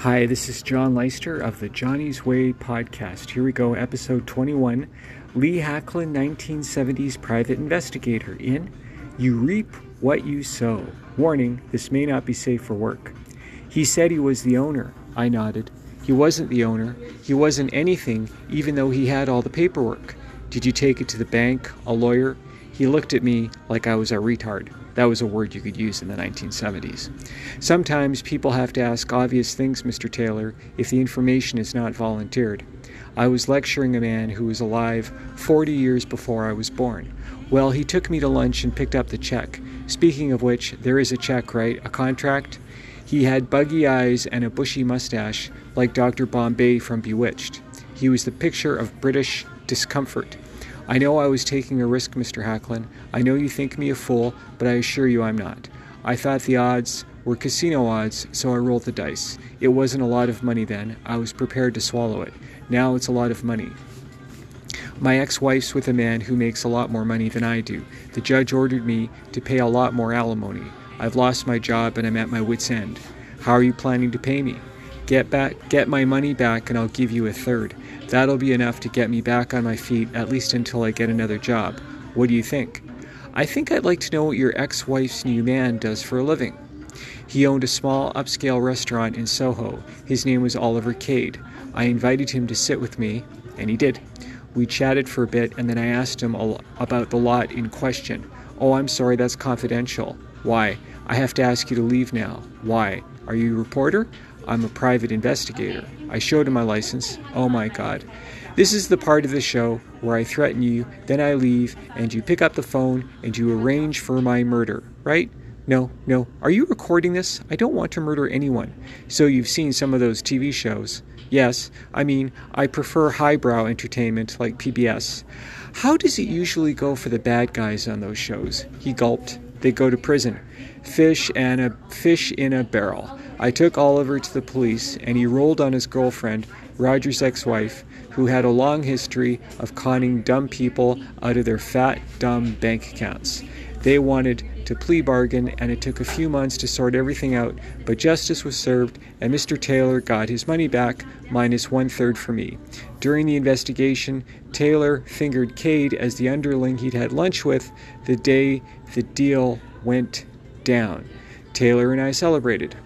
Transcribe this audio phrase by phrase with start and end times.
[0.00, 3.28] Hi, this is John Leister of the Johnny's Way podcast.
[3.28, 4.88] Here we go, episode 21
[5.34, 8.72] Lee Hacklyn, 1970s private investigator, in
[9.18, 10.86] You Reap What You Sow.
[11.18, 13.12] Warning, this may not be safe for work.
[13.68, 14.94] He said he was the owner.
[15.16, 15.70] I nodded.
[16.02, 16.96] He wasn't the owner.
[17.22, 20.14] He wasn't anything, even though he had all the paperwork.
[20.48, 22.38] Did you take it to the bank, a lawyer?
[22.80, 24.72] He looked at me like I was a retard.
[24.94, 27.10] That was a word you could use in the 1970s.
[27.62, 30.10] Sometimes people have to ask obvious things, Mr.
[30.10, 32.64] Taylor, if the information is not volunteered.
[33.18, 37.12] I was lecturing a man who was alive 40 years before I was born.
[37.50, 39.60] Well, he took me to lunch and picked up the check.
[39.86, 41.84] Speaking of which, there is a check, right?
[41.84, 42.58] A contract?
[43.04, 46.24] He had buggy eyes and a bushy mustache, like Dr.
[46.24, 47.60] Bombay from Bewitched.
[47.94, 50.38] He was the picture of British discomfort.
[50.90, 52.44] I know I was taking a risk, Mr.
[52.44, 52.88] Hacklyn.
[53.12, 55.68] I know you think me a fool, but I assure you I'm not.
[56.04, 59.38] I thought the odds were casino odds, so I rolled the dice.
[59.60, 60.96] It wasn't a lot of money then.
[61.06, 62.34] I was prepared to swallow it.
[62.70, 63.70] Now it's a lot of money.
[64.98, 67.84] My ex wife's with a man who makes a lot more money than I do.
[68.14, 70.66] The judge ordered me to pay a lot more alimony.
[70.98, 72.98] I've lost my job and I'm at my wits' end.
[73.42, 74.56] How are you planning to pay me?
[75.10, 77.74] Get back get my money back and I'll give you a third.
[78.10, 81.10] That'll be enough to get me back on my feet at least until I get
[81.10, 81.80] another job.
[82.14, 82.80] What do you think?
[83.34, 86.22] I think I'd like to know what your ex wife's new man does for a
[86.22, 86.56] living.
[87.26, 89.82] He owned a small upscale restaurant in Soho.
[90.06, 91.40] His name was Oliver Cade.
[91.74, 93.24] I invited him to sit with me,
[93.58, 93.98] and he did.
[94.54, 96.36] We chatted for a bit, and then I asked him
[96.78, 98.30] about the lot in question.
[98.60, 100.16] Oh, I'm sorry, that's confidential.
[100.44, 100.78] Why?
[101.08, 102.44] I have to ask you to leave now.
[102.62, 103.02] Why?
[103.26, 104.08] Are you a reporter?
[104.46, 105.84] I'm a private investigator.
[106.10, 107.18] I showed him my license.
[107.34, 108.04] Oh my god.
[108.56, 112.12] This is the part of the show where I threaten you, then I leave, and
[112.12, 115.30] you pick up the phone and you arrange for my murder, right?
[115.66, 116.26] No, no.
[116.42, 117.40] Are you recording this?
[117.48, 118.74] I don't want to murder anyone.
[119.08, 121.02] So you've seen some of those TV shows.
[121.30, 125.22] Yes, I mean, I prefer highbrow entertainment like PBS.
[125.72, 128.66] How does it usually go for the bad guys on those shows?
[128.80, 129.38] He gulped.
[129.60, 130.40] They go to prison.
[130.82, 133.18] Fish and a fish in a barrel.
[133.42, 136.46] I took Oliver to the police, and he rolled on his girlfriend,
[136.76, 141.56] Roger's ex wife, who had a long history of conning dumb people out of their
[141.56, 143.42] fat, dumb bank accounts.
[143.80, 147.58] They wanted to plea bargain, and it took a few months to sort everything out,
[147.86, 149.58] but justice was served, and Mr.
[149.58, 152.58] Taylor got his money back, minus one third for me.
[153.00, 154.22] During the investigation,
[154.52, 157.72] Taylor fingered Cade as the underling he'd had lunch with
[158.04, 158.60] the day
[158.94, 160.26] the deal went
[160.62, 161.08] down.
[161.54, 162.76] Taylor and I celebrated.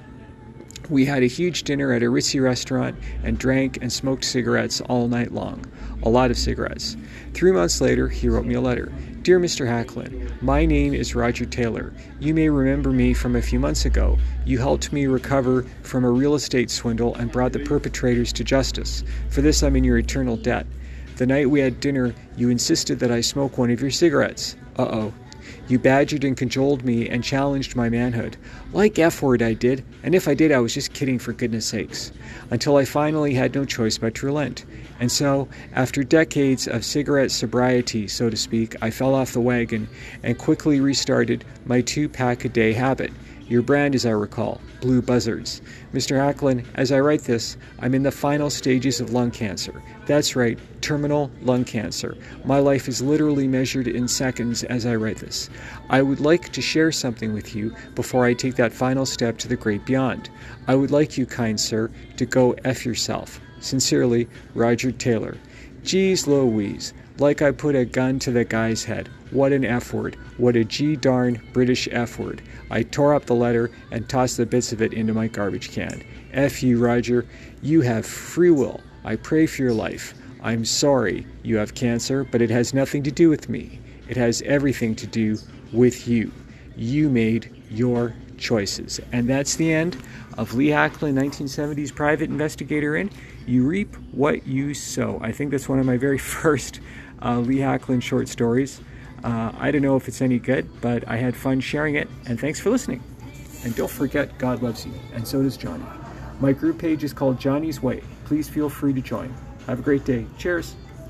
[0.91, 5.09] We had a huge dinner at a ritzy restaurant and drank and smoked cigarettes all
[5.09, 5.65] night long.
[6.03, 6.99] A lot of cigarettes.
[7.33, 8.93] Three months later, he wrote me a letter.
[9.23, 9.67] Dear Mr.
[9.67, 11.95] Hacklyn, my name is Roger Taylor.
[12.21, 14.19] You may remember me from a few months ago.
[14.45, 19.05] You helped me recover from a real estate swindle and brought the perpetrators to justice.
[19.31, 20.67] For this, I'm in your eternal debt.
[21.17, 24.57] The night we had dinner, you insisted that I smoke one of your cigarettes.
[24.77, 25.15] Uh oh.
[25.69, 28.37] You badgered and cajoled me and challenged my manhood.
[28.73, 31.67] Like F word, I did, and if I did, I was just kidding for goodness
[31.67, 32.13] sakes.
[32.51, 34.65] Until I finally had no choice but to relent.
[35.01, 39.89] And so, after decades of cigarette sobriety, so to speak, I fell off the wagon
[40.23, 43.13] and quickly restarted my two pack a day habit.
[43.47, 45.61] Your brand, as I recall, Blue Buzzards.
[45.93, 46.17] Mr.
[46.17, 49.83] Hacklyn, as I write this, I'm in the final stages of lung cancer.
[50.07, 52.17] That's right, terminal lung cancer.
[52.47, 55.51] My life is literally measured in seconds as I write this.
[55.91, 59.49] I would like to share something with you before I take that final step to
[59.49, 60.31] the great beyond.
[60.67, 63.41] I would like you, kind sir, to go F yourself.
[63.61, 65.37] Sincerely, Roger Taylor.
[65.85, 69.11] Geez Louise, like I put a gun to the guy's head.
[69.31, 70.17] What an F word.
[70.39, 72.41] What a G darn British F word.
[72.71, 76.03] I tore up the letter and tossed the bits of it into my garbage can.
[76.33, 77.27] F you, Roger.
[77.61, 78.81] You have free will.
[79.05, 80.15] I pray for your life.
[80.43, 83.79] I'm sorry you have cancer, but it has nothing to do with me.
[84.09, 85.37] It has everything to do
[85.71, 86.33] with you.
[86.77, 89.01] You made your choices.
[89.13, 90.03] And that's the end
[90.39, 93.11] of Lee Hacklyn, 1970s private investigator in
[93.47, 95.19] You Reap What You Sow.
[95.23, 96.81] I think that's one of my very first
[97.23, 98.81] uh, Lee Hacklyn short stories.
[99.23, 102.39] Uh, I don't know if it's any good, but I had fun sharing it, and
[102.39, 103.03] thanks for listening.
[103.65, 105.85] And don't forget, God loves you, and so does Johnny.
[106.41, 108.03] My group page is called Johnny's Way.
[108.27, 109.35] Please feel free to join.
[109.67, 110.27] Have a great day.
[110.37, 110.75] Cheers.